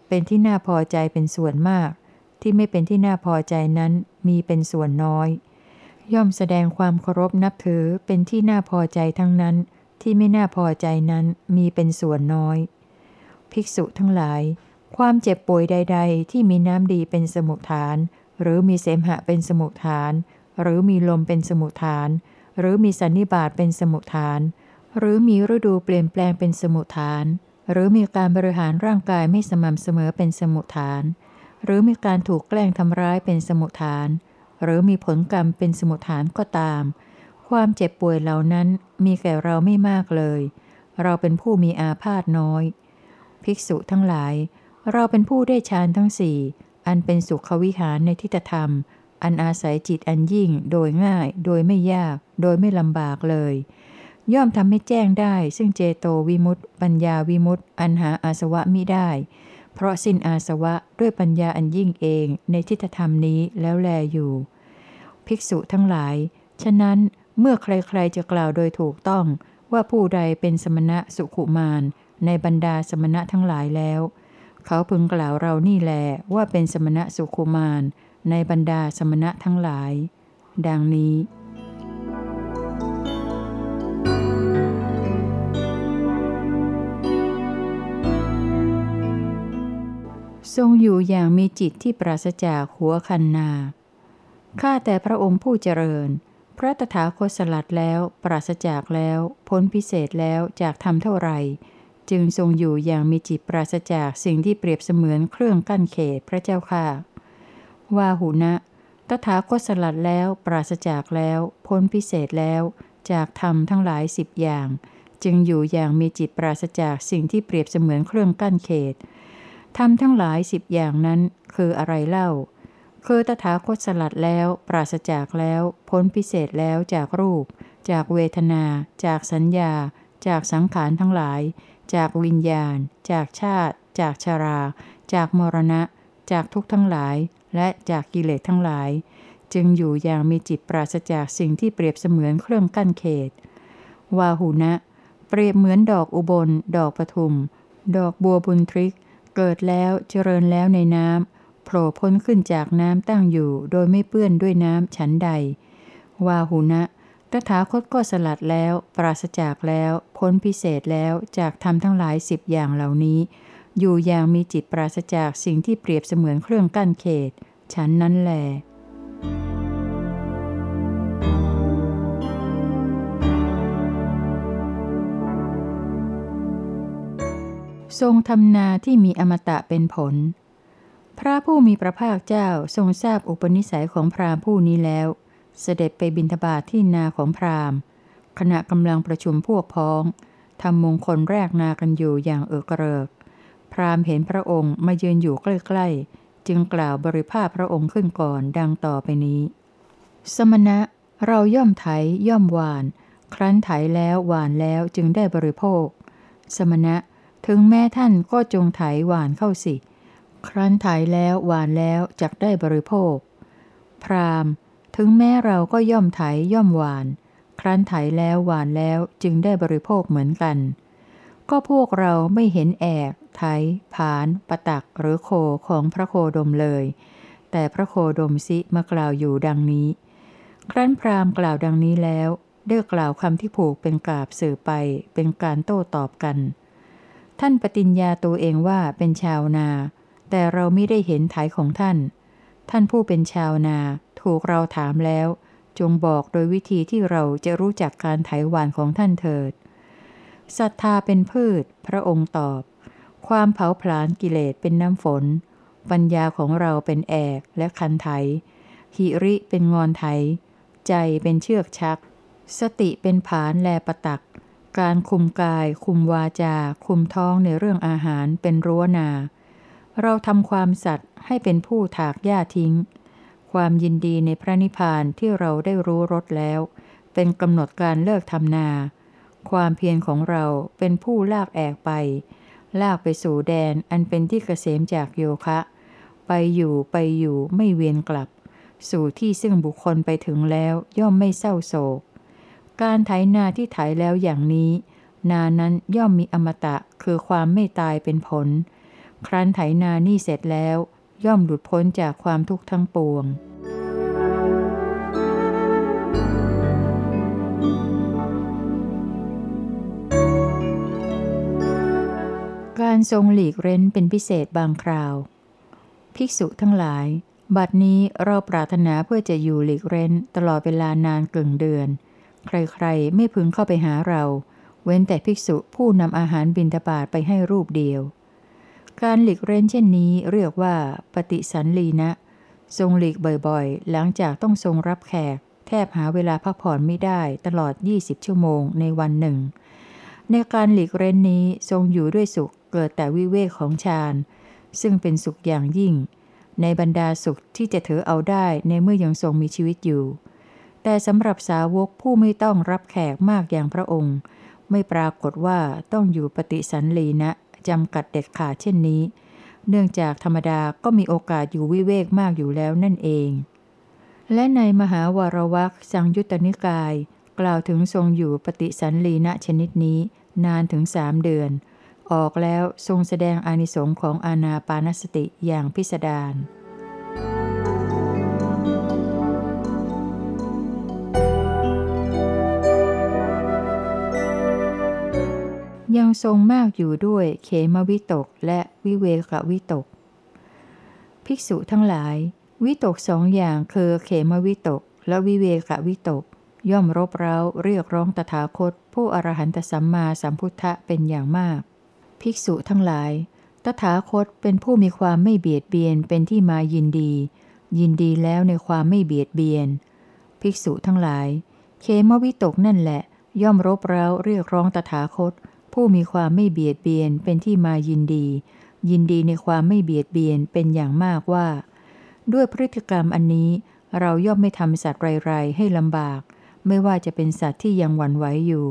[0.08, 1.90] เป็นที่น่าพอใจเป็นส่วนมาก
[2.42, 3.92] ที่ไม่เป็นที่น่าพอใจนั้น
[4.28, 5.30] มีเป็นส่วนน้อย
[6.14, 9.56] ย่อมแสดงความเคารพนับถือเป็นที่น่าพอใจทั้งนั้น
[10.04, 12.58] ที่ไม่น่าพอใจนั้นมีเป็นส่วนน้อย
[13.52, 14.42] ภิกษุทั้งหลาย
[14.98, 17.98] ความเจ็บป่วยใด ๆ ที่มีน้ำดีเป็นสมุทฐาน
[18.42, 20.14] หรือมีเสมหะเป็นสมุทฐาน
[20.62, 22.10] หรือมีลมเป็นสมุทฐาน
[22.60, 24.40] หรือมีสันนิบาตเป็นสมุทฐาน
[24.98, 27.26] หรือมีฤดูเปลี่ยนแปลงเป็นสมุทฐาน
[27.72, 31.04] หรือมีการบริหารร่างกายไม่สม่ำเสมอเป็นสมุทฐาน
[31.64, 34.08] หรือมีการถูกแกล้งทำร้ายเป็นสมุทฐาน
[34.64, 36.84] หรือมีผลกรรมเป็นสมุทฐานก็ตาม
[37.54, 38.68] ความเจ็บป่วยเหล่านั้น
[39.06, 40.42] มีแก่เราไม่มากเลย
[41.04, 42.64] เราเป็นผู้มีอาพาธน้อย
[43.44, 44.34] ภิกษุทั้งหลาย
[44.92, 46.38] เราเป็นผู้ได้ฌานทั้งสี่
[46.88, 48.70] อันเป็นสุขวิหารในทิฏฐธรรม
[49.24, 53.54] อันอาศัยจิตอันยิ่งโดยง่าย โดยไม่ยาก โดยไม่ลำบากเลย
[54.34, 59.10] ย่อมทำให้แจ้งได้ ซึ่งเจโตวิมุตติปัญญาวิมุตติอันหาอาสวะมิได้
[59.74, 64.32] เพราะสิ้นอาสวะด้วยปัญญาอันยิ่งเองในทิฏฐธรรมนี้แล้วแลอยู่
[65.28, 66.16] ภิกษุทั้งหลาย
[66.64, 66.98] ฉะนั้น
[67.40, 69.26] เมื่อใครๆจะกล่าวโดยถูกต้อง
[69.72, 71.84] ว่าผู้ใดเป็นสมณะสุขุมาร
[72.26, 74.02] ในบรรดาสมณะทั้งหลายแล้ว
[74.66, 75.94] เขาพึงกล่าวเรานี่แล
[76.34, 77.84] ว่าเป็นสมณะสุขุมาร
[78.30, 79.92] ในบรรดาสมณะทั้งหลาย
[80.68, 81.16] ดังนี้
[90.56, 93.50] ทรงอยู่อย่างมีจิตที่ปราศจากหัวคันนา
[94.62, 96.10] ข้าแต่พระองค์ผู้เจริญ
[96.58, 101.40] พระตถาคตสลัดแล้ว ปราศจากแล้ว พ้นพิเศษแล้วจากทำเท่าไหร่
[102.10, 106.88] จึงทรงอยู่อย่างมีจิตปราศจากสิ่งที่เปรียบเสมือนเครื่องกั้นเขตพระเจ้าค่ะ
[107.98, 108.54] วาหุนะ
[109.10, 112.62] ตถาคตสลัดแล้ว ปราศจากแล้ว พ้นพิเศษแล้ว
[113.12, 114.68] จากธรรมทั้งหลายสิบอย่าง
[115.24, 118.96] จึงอยู่อย่างมีจิตปราศจากสิ่งที่เปรียบเสมือนเครื่องกั้นเขต
[119.78, 121.20] ทำทั้งหลายสิบอย่างนั้น
[121.56, 122.30] คืออะไรเล่า
[123.06, 127.46] คือตถาคตสลัดแล้ว ปราศจากแล้ว พ้นพิเศษแล้วจากรูป
[127.90, 128.64] จากเวทนา
[129.06, 129.74] จากสัญญา
[130.28, 131.42] จากสังขารทั้งหลาย
[131.96, 132.78] จากวิญญาณ
[133.12, 134.60] จากชาติ จากชารา
[135.14, 135.82] จากมรณะ
[136.32, 137.16] จากทุกข์ทั้งหลาย
[137.56, 138.90] และจากกิเลสทั้งหลาย
[139.54, 143.30] จึงอยู่อย่างมีจิตปราศจากสิ่งที่เปรียบเสมือนเครื่องกั้นเขต
[144.18, 144.74] วาหุนะ
[145.30, 147.34] เปรียบเหมือนดอกอุบล ดอกปทุม
[147.98, 148.94] ดอกบัวบุญทริก
[149.36, 151.33] เกิดแล้วเจริญแล้วในน้ำ
[151.76, 155.30] ล่พ้นขึ้นจากน้ำตั้งอยู่ โดยไม่เปื้อนด้วยน้ำฉันใด
[156.26, 156.84] วาหุนะ
[157.32, 163.20] ตถาคตก็สลัดแล้ว ปราศจากแล้ว พ้นพิเศษแล้วจากทำทั้งหลายสิบอย่างเหล่านี้
[163.80, 167.32] อยู่อย่างมีจิตปราศจากสิ่งที่เปรียบเสมือนเครื่องกั้นเขต
[167.74, 168.32] ฉันนั้นแหล
[178.00, 180.16] ทรงทำนาที่มีอมตะเป็นผล
[181.20, 185.08] พระผู้มีพระภาคเจ้าทรงทราบอุปนิสัยของพราหมณ์ผู้นี้แล้ว
[185.62, 187.78] เสด็จไปบิณฑบาตทที่นาของพราหมณ์
[188.40, 190.04] ขณะกำลังประชุมพวกพ้อง
[190.62, 193.08] ทำมงคลแรกนากันอยู่อย่างเอกเริก
[193.74, 199.42] พราหมณ์เห็นพระองค์มายืนอยู่ใกล้ๆ จึงกล่าวบริภาพพระองค์ขึ้นก่อนดังต่อไปนี้
[200.36, 200.78] สมณะ
[201.28, 201.88] เราย่อมไถ
[202.28, 202.84] ย่อมหวาน
[203.36, 205.86] ครั้นไถแล้วหวานแล้วจึงได้บริโภค
[206.56, 206.96] สมณะ
[207.48, 209.76] ถึงแม้ท่านก็จงไถหวานเข้าสิ
[210.48, 213.16] ครั้นไถแล้วหวานแล้วจักได้บริโภค
[214.04, 214.46] พราม
[214.96, 216.22] ถึงแม้เราก็ย่อมไถ
[216.54, 217.06] ย่อมหวาน
[217.60, 220.58] ครั้นไถแล้วหวานแล้วจึงได้บริโภคเหมือนกัน
[221.50, 223.44] ก็พวกเราไม่เห็นแอกไถ
[223.96, 225.30] ผานปะตักหรือโค
[225.68, 226.84] ของพระโคดมเลย
[227.52, 229.88] แต่พระโคดมสิมากล่าวอยู่ดังนี้
[230.72, 232.30] ครั้นพรามกล่าวดังนี้แล้ว
[232.68, 234.72] ได้กล่าวคำที่ผูกเป็นกาบสื่อไป
[235.14, 236.38] เป็นการโต้ตอบกัน
[237.40, 239.70] ท่านปฏิญญาตัวเองว่าเป็นชาวนา
[240.36, 241.98] แต่เราไม่ได้เห็นไถของท่าน
[242.70, 243.80] ท่านผู้เป็นชาวนา
[244.22, 245.28] ถูกเราถามแล้ว
[245.80, 249.52] จงบอกโดยวิธีที่เราจะรู้จักการไถหวานของท่านเถิด
[250.58, 252.62] ศรัทธาเป็นพืช พระองค์ตอบ
[253.28, 255.24] ความเผาผลาญกิเลสเป็นน้ำฝน
[255.92, 258.10] ปัญญาของเราเป็นแอกและคันไถ
[258.96, 260.06] หิริเป็นงอนไถ
[260.88, 260.94] ใจ
[261.24, 261.98] เป็นเชือกชัก
[262.60, 264.22] สติเป็นผานแลประตัก
[264.80, 269.10] การคุมกาย คุมวาจา คุมท้องในเรื่องอาหารเป็นรั้วนา
[270.02, 272.74] เราทำความสัตย์ให้เป็นผู้ถากหญ้าทิ้ง
[273.52, 276.60] ความยินดีในพระนิพพานที่เราได้รู้รสแล้ว
[277.14, 278.70] เป็นกำหนดการเลิกทำนา
[279.50, 280.46] ความเพียรของเรา
[280.78, 281.92] เป็นผู้ลากแอกไป
[282.82, 285.60] ลากไปสู่แดนอันเป็นที่เกษมจากโยคะ
[286.28, 288.30] ไปอยู่ไปอยู่ไม่เวียนกลับ
[288.90, 292.00] สู่ที่ซึ่งบุคคลไปถึงแล้วย่อมไม่เศร้าโศก
[292.82, 294.72] การไถนาที่ไถแล้วอย่างนี้
[295.32, 298.48] นานั้นย่อมมีอมตะคือความไม่ตายเป็นผล
[299.28, 300.78] ครั้นไถนานี่เสร็จแล้ว
[301.26, 303.26] ย่อมหลุดพ้นจากความทุกข์ทั้งปวง
[312.82, 315.16] การทรงหลีกเร้นเป็นพิเศษบางคราว
[316.16, 317.08] ภิกษุทั้งหลาย
[317.58, 321.88] บัดนี้เราปรารถนาเพื่อจะอยู่หลีกเร้นตลอดเวลานานเกิงเดือน
[322.48, 324.24] ใครๆ ไม่พึงเข้าไปหาเรา
[324.86, 328.02] เว้นแต่ภิกษุผู้นำอาหารบิณฑบาตไปให้รูปเดียว
[329.04, 330.76] การหลีกเร้นเช่นนี้เรียกว่า
[331.14, 332.12] ปฏิสันลีนะ
[332.78, 333.16] ทรงหลีก
[333.48, 335.38] บ่อยๆ หลังจากต้องทรงรับแขก
[335.68, 339.38] แทบหาเวลาพักผ่อนไม่ได้ตลอด 20 ชั่วโมงในวันหนึ่ง
[340.32, 344.14] ในการหลีกเร้นนี้ทรงอยู่ด้วยสุขเกิดแต่วิเวกของฌาน
[344.82, 345.94] ซึ่งเป็นสุขอย่างยิ่ง
[346.62, 350.04] ในบรรดาสุขที่จะถือเอาได้ในเมื่อยังทรงมีชีวิตอยู่
[350.84, 354.16] แต่สำหรับสาวกผู้ไม่ต้องรับแขกมากอย่างพระองค์
[354.70, 355.60] ไม่ปรากฏว่า
[355.94, 357.32] ต้องอยู่ปฏิสันลีนะ
[357.70, 359.02] จำกัดเด็ดขาดเช่นนี้
[359.70, 363.30] เนื่องจากธรรมดาก็มีโอกาสอยู่วิเวกมากอยู่แล้วนั่นเอง
[364.34, 366.94] และในมหาวารวักสังยุตตนิกาย
[367.40, 370.00] กล่าวถึงทรงอยู่ปฏิสันลีณชนิดนี้
[370.46, 371.52] นานถึงสามเดือน
[372.12, 376.34] ออกแล้วทรงแสดงอานิสงค์ของอาณาปานสติอย่างพิสดาร
[386.24, 389.86] ทรงมากอยู่ด้วยเขมวิตกและวิเวกวิตก
[391.26, 392.16] ภิกษุทั้งหลาย
[392.64, 396.24] วิตกสองอย่างคือเขมวิตก และวิเวกวิตก
[396.72, 401.60] ย่อมรบเร้าเรียกร้องตถาคต ผู้อรหันตสัมมาสัมพุทธะเป็นอย่างมาก
[402.22, 403.12] ภิกษุทั้งหลาย
[403.66, 407.14] ตถาคตเป็นผู้มีความไม่เบียดเบียนเป็นที่มายินดี
[407.80, 409.68] ยินดีแล้วในความไม่เบียดเบียน
[410.42, 411.28] ภิกษุทั้งหลาย
[411.82, 413.02] เคมวิตกนั่นแหละ
[413.42, 415.34] ย่อมรบเร้าเรียกร้องตถาคต
[415.74, 418.28] ผู้มีความไม่เบียดเบียนเป็นที่มายินดี
[418.90, 421.48] ยินดีในความไม่เบียดเบียนเป็นอย่างมากว่า
[422.34, 423.50] ด้วยพฤติกรรมอันนี้
[424.00, 426.22] เราย่อมไม่ทำสัตว์ไรๆให้ลำบาก
[426.68, 428.66] ไม่ว่าจะเป็นสัตว์ที่ยังหวั่นไหวอยู่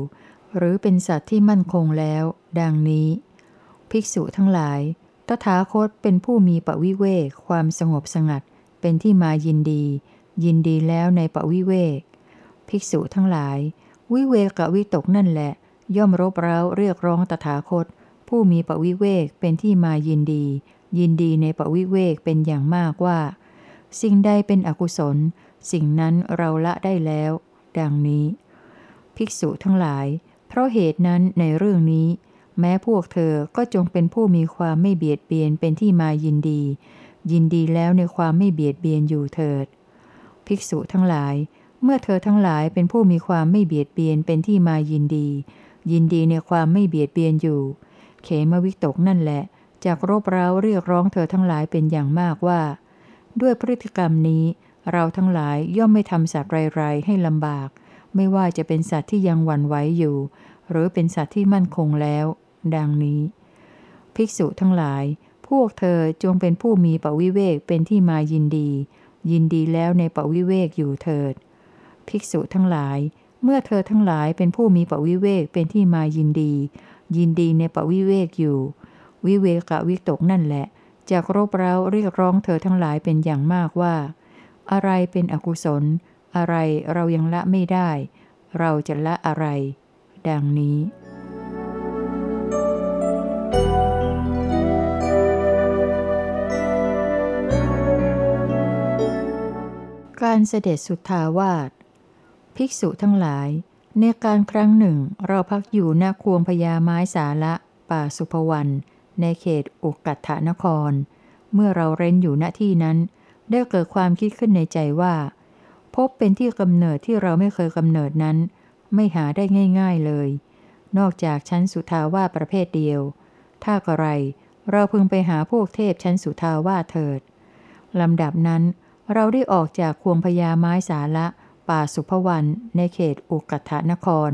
[0.55, 2.23] หรือเป็นสัตว์ที่มั่นคงแล้ว
[2.59, 3.07] ดังนี้
[3.89, 4.79] ภิกษุทั้งหลาย
[5.27, 8.41] ตถาคตเป็นผู้มีปวิเวกความสงบสงัด
[8.81, 9.83] เป็นที่มายินดี
[10.43, 11.99] ยินดีแล้วในปวิเวก
[12.67, 13.57] ภิกษุทั้งหลาย
[14.13, 15.53] วิเวกกับวิตกนั่นแหละ
[15.97, 17.85] ย่อมรบเร้าเรียกร้องตถาคต
[18.27, 20.45] ผู้มีปวิเวกเป็นที่มายินดี
[20.99, 23.19] ยินดีในปวิเวกเป็นอย่างมากว่า
[24.01, 25.17] สิ่งใดเป็นอกุศล
[25.71, 27.31] สิ่งนั้นเราละได้แล้ว
[27.79, 28.25] ดังนี้
[29.15, 30.05] ภิกษุทั้งหลาย
[30.47, 32.07] เพราะเหตุนั้นในเรื่องนี้
[32.59, 36.61] แม้พวกเธอก็จงเป็นผู้มีความไม่เบียดเบียนเป็นที่มายินดี
[37.31, 39.65] ยินดีแล้วในความไม่เบียดเบียนอยู่เถิด
[40.47, 41.35] ภิกษุทั้งหลาย
[41.83, 45.29] เมื่อเธอทั้งหลายเป็นผู้มีความไม่เบียดเบียนเป็นที่มายินดี
[45.91, 47.61] ยินดีในความไม่เบียดเบียนอยู่
[48.23, 49.43] เขมวิตกนั่นแหละ
[49.85, 52.61] จากรบเร้าเรียกร้องเธอทั้งหลายเป็นอย่างมากว่า
[53.41, 54.43] ด้วยพฤติกรรมนี้
[54.91, 57.69] เราทั้งหลายย่อมไม่ทำสัตว์ไรๆให้ลำบาก
[58.15, 60.17] ไม่ว่าจะเป็นสัตว์ที่ยังหวั่นไหวอยู่
[60.69, 62.25] หรือเป็นสัตว์ที่มั่นคงแล้ว
[62.75, 63.21] ดังนี้
[64.15, 65.03] ภิกษุทั้งหลาย
[65.47, 68.69] พวกเธอจงเป็นผู้มีปวิเวกเป็นที่มายินดี
[69.31, 71.33] ยินดีแล้วในปวิเวกอยู่เถิด
[72.07, 72.99] ภิกษุทั้งหลาย
[73.43, 76.53] เมื่อเธอทั้งหลายเป็นผู้มีปวิเวกเป็นที่มายินดี
[77.17, 78.59] ยินดีในปวิเวกอยู่
[79.25, 80.65] วิเวกะวิตกนั่นแหละ
[81.11, 83.95] จากรบเร้าเรียกร้องเธอทั้งหลายเป็นอย่างมากว่า
[84.71, 85.83] อะไรเป็นอกุศล
[86.35, 86.55] อะไร
[86.93, 87.89] เรายังละไม่ได้
[88.59, 89.45] เราจะละอะไร
[90.27, 90.79] ดังนี้
[100.21, 101.71] การเสด็จสุทธาวาส
[102.55, 103.49] ภิกษุทั้งหลาย
[103.99, 107.53] ในการครั้งหนึ่งเราพักอยู่ณควงพญาไม้สาละ
[107.89, 108.67] ป่าสุภวัน
[109.21, 110.91] ในเขตอุกกัตถนคร
[111.53, 112.97] เมื่อเราเร้นอยู่ณที่นั้น
[113.49, 115.15] ได้เกิดความคิดขึ้นในใจว่า
[115.95, 118.37] พบเป็นที่กำเนิดที่เราไม่เคยกำเนิดนั้น
[118.93, 119.43] ไม่หาได้
[119.79, 120.29] ง่าย ๆเลย
[120.97, 123.01] นอกจากชั้นสุทาวาประเภทเดียว
[123.63, 124.05] ถ้ากระไร
[124.71, 127.19] เราพึงไปหาพวกเทพชั้นสุทาวาเถิด
[127.99, 128.63] ลำดับนั้น
[129.13, 131.27] เราได้ออกจากควงพญาไม้สาละ
[131.69, 132.45] ป่าสุภวัน
[132.75, 134.31] ในเขตอุกกัตนคร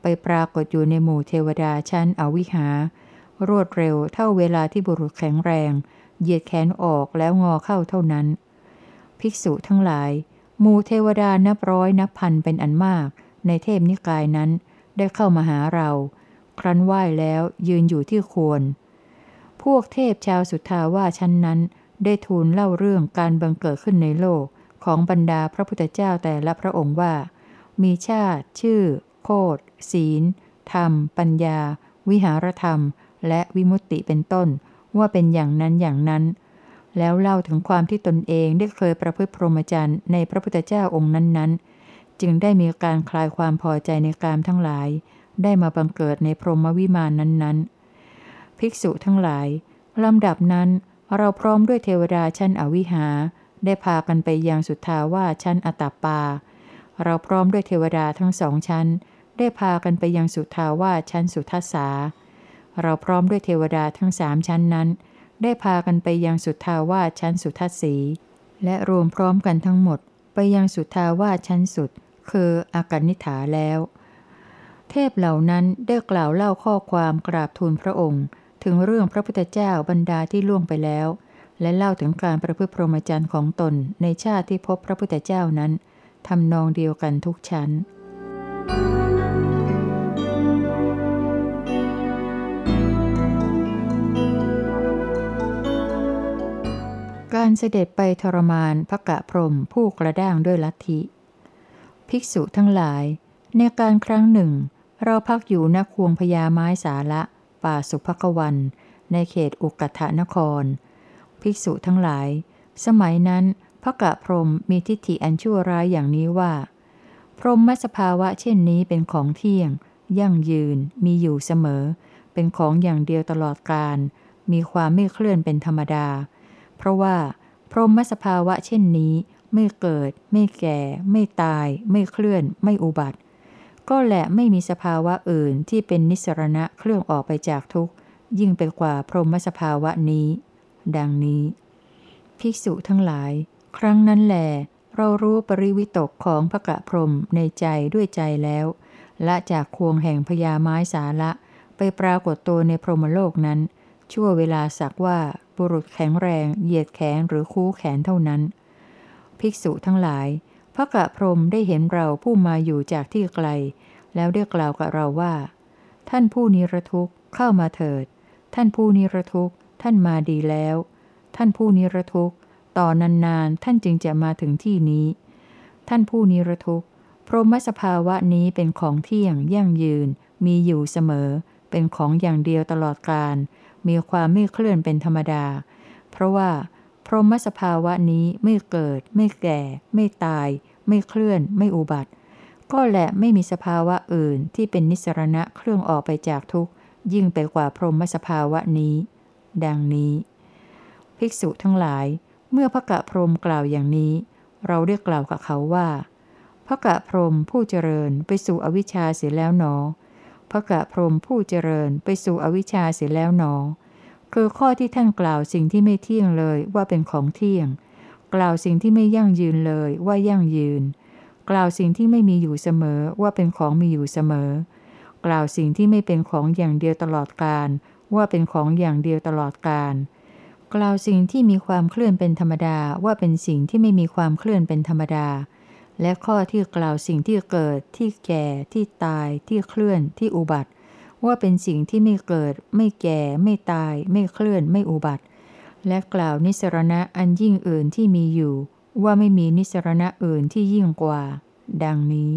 [0.00, 2.68] ไปปรากฏอยู่ในหมู่เทวดาชั้นอวิหา
[3.48, 5.72] รวดเร็วเท่าเวลาที่บุรุษแข็งแรง
[6.20, 8.26] เหยียดแขนออกแล้วงอเข้าเท่านั้น
[9.20, 10.10] ภิกษุทั้งหลาย
[10.60, 13.08] หมู่เทวดานับร้อยนับพันเป็นอันมาก
[13.46, 14.50] ในเทพนิกายนั้น
[14.96, 15.90] ได้เข้ามาหาเรา
[16.60, 18.60] ครั้นไหว้แล้วยืนอยู่ที่ควร
[19.62, 21.58] พวกเทพชาวสุทธาวาชั้นนั้น
[22.04, 24.44] ได้ทูลเล่าเรื่องการบังเกิดขึ้นในโลก
[24.90, 27.14] ของบรรดาพระพุทธเจ้าแต่ละพระองค์ว่า
[27.82, 28.80] มีชาติ ชื่อ
[29.22, 29.58] โคด
[29.90, 30.22] ศีล
[30.72, 31.58] ธรรม ปัญญา
[32.10, 32.80] วิหารธรรม
[33.28, 34.48] และวิมุตติเป็นต้น
[34.98, 36.24] ว่าเป็นอย่างนั้นอย่างนั้น
[36.98, 44.88] แล้วเล่าถึงความที่ตนเองได้เคยประพฤติพรหมจรรย์ในพระพุทธเจ้าองค์นั้นๆ จึงได้มีการคลายความพอใจในกามทั้งหลาย
[45.42, 49.48] ได้มาบังเกิดในพรหมวิมานนั้นๆ ภิกษุทั้งหลาย
[50.04, 50.68] ลำดับนั้น
[51.16, 53.06] เราพร้อมด้วยเทวดาชั้นอวิหา
[53.64, 56.20] ได้พากันไปยังสุทธาวาชั้นอตาปา
[57.02, 58.86] เราพร้อมด้วยเทวดาทั้งสองชั้น
[59.38, 61.88] ได้พากันไปยังสุทธาวาชั้นสุทัสสา
[62.82, 64.88] เราพร้อมด้วยเทวดาทั้งสามชั้นนั้น
[65.42, 67.96] ได้พากันไปยังสุทธาวาชั้นสุทัศสี
[68.64, 69.98] และรวมพร้อมกันทั้งหมด
[70.34, 71.90] ไปยังสุทธาวาชั้นสุด
[72.30, 73.78] คืออาการนิฐาแล้ว
[74.90, 78.24] เทพเหล่านั้นได้กล่าวเล่าข้อความกราบทูลพระองค์
[78.64, 81.08] ถึงเรื่องพระพุทธเจ้าบรรดาที่ล่วงไปแล้ว
[81.60, 85.72] และเล่าถึงการประพฤติพรหมจรรย์ของตนในชาติที่พบพระพุทธเจ้านั้น
[86.28, 87.70] ทำนองเดียวกันทุกชั้น
[97.34, 101.00] การเสด็จไปทรมานพระกะพรมผู้กระด้างด้วยลัทธิ
[102.08, 103.04] ภิกษุทั้งหลาย
[103.56, 104.50] ในการครั้งหนึ่ง
[105.04, 107.22] เราพักอยู่ณควงพญาไม้สาละ
[107.64, 108.56] ป่าสุภกวัน
[109.12, 110.64] ในเขตอุกตะนคร
[111.42, 112.28] ภิกษุทั้งหลาย
[112.86, 113.44] สมัยนั้น
[113.82, 116.52] พระกะพรมมีทิฏฐิอันชั่วร้ายอย่างนี้ว่า
[117.38, 119.70] พรหมสภาวะเช่นนี้เป็นของเที่ยง
[120.18, 121.82] ยั่งยืน มีอยู่เสมอ
[122.32, 123.98] เป็นของอย่างเดียวตลอดกาล
[124.52, 126.06] มีความไม่เคลื่อนเป็นธรรมดา
[126.76, 127.16] เพราะว่า
[127.70, 129.14] พรหมสภาวะเช่นนี้
[129.54, 133.18] ไม่เกิด ไม่แก่ ไม่ตาย ไม่เคลื่อน ไม่อุบัติ
[133.88, 137.92] ก็แหละไม่มีสภาวะอื่นที่เป็นนิสรณะเคลื่อนออกไปจากทุกข์
[138.38, 140.28] ยิ่งไปกว่าพรหมสภาวะนี้
[140.96, 141.42] ดังนี้
[142.38, 143.32] ภิกษุทั้งหลาย
[143.78, 144.36] ครั้งนั้นแหล
[144.96, 148.66] เรารู้ปริวิตกของพระกะพรมในใจด้วยใจแล้ว
[149.24, 151.30] และจากควงแห่งพญาไม้สาละ
[151.76, 153.58] ไปปรากฏตัวในพรหมโลกนั้น
[154.12, 155.18] ชั่วเวลาสักว่า
[155.56, 158.40] บุรุษแข็งแรง เหยียดแขนหรือคู่แขนเท่านั้น
[159.40, 160.26] ภิกษุทั้งหลาย
[160.74, 163.48] พระกะพรมได้เห็นเราผู้มาอยู่จากที่ไกล
[164.14, 165.34] แล้วได้กล่าวกับเราว่า
[166.10, 168.04] ท่านผู้นิรทุกข์เข้ามาเถิด
[168.54, 170.76] ท่านผู้นิรทุกข์ ท่านมาดีแล้ว
[171.36, 172.36] ท่านผู้นิรทุกข์
[172.78, 175.06] ต่อนานๆ ท่านจึงจะมาถึงที่นี้
[175.88, 176.86] ท่านผู้นิรทุกข์
[177.26, 180.08] พรหมสภาวะนี้เป็นของเที่ยงยั่งยืน
[180.44, 181.28] มีอยู่เสมอ
[181.70, 183.36] เป็นของอย่างเดียวตลอดกาล
[183.88, 185.44] มีความไม่เคลื่อนเป็นธรรมดา
[186.10, 186.50] เพราะว่า
[187.06, 189.60] พรหมสภาวะนี้ไม่เกิด ไม่แก่
[189.94, 190.48] ไม่ตาย
[190.88, 192.10] ไม่เคลื่อน ไม่อุบัติ
[192.72, 196.72] ก็แหละไม่มีสภาวะอื่นที่เป็นนิสรณะเครื่องออกไปจากทุกข์
[197.12, 198.94] ยิ่งไปกว่าพรหมสภาวะนี้
[199.66, 200.12] ดังนี้
[201.18, 202.06] ภิกษุทั้งหลาย
[202.52, 204.12] เมื่อพระกะพรมกล่าวอย่างนี้
[204.66, 205.88] เราเรียกกล่าวกับเขาว่า
[206.66, 209.74] พระกะพรมผู้เจริญไปสู่อวิชชาเสียแล้วหนอ
[210.50, 213.54] พระกะพรมผู้เจริญไปสู่อวิชชาเสียแล้วหนอ
[214.32, 217.68] คือข้อที่ท่านกล่าวสิ่งที่ไม่เที่ยงเลยว่าเป็นของเที่ยง
[218.34, 220.82] กล่าวสิ่งที่ไม่ยั่งยืนเลยว่ายั่งยืน
[221.50, 224.50] กล่าวสิ่งที่ไม่มีอยู่เสมอว่าเป็นของมีอยู่เสมอ
[225.26, 227.68] กล่าวสิ่งที่ไม่เป็นของอย่างเดียวตลอดกาล
[228.14, 229.94] ว่าเป็นของอย่างเดียวตลอดกาล
[230.74, 235.28] กล่าวสิ่งที่มีความเคลื่อนเป็นธรรมดาว่าเป็นสิ่งที่ไม่มีความเคลื่อนเป็นธรรมดา
[236.00, 240.70] และข้อที่กล่าวสิ่งที่เกิด ที่แก่ ที่ตาย ที่เคลื่อน ที่อุบัติ
[241.24, 245.24] ว่าเป็นสิ่งที่ไม่เกิด ไม่แก่ ไม่ตาย ไม่เคลื่อน ไม่อุบัติ
[245.86, 248.54] และกล่าวนิสรณะอันยิ่งอื่นที่มีอยู่
[249.02, 251.22] ว่าไม่มีนิสรณะอื่นที่ยิ่งกว่า
[251.84, 252.32] ดังนี้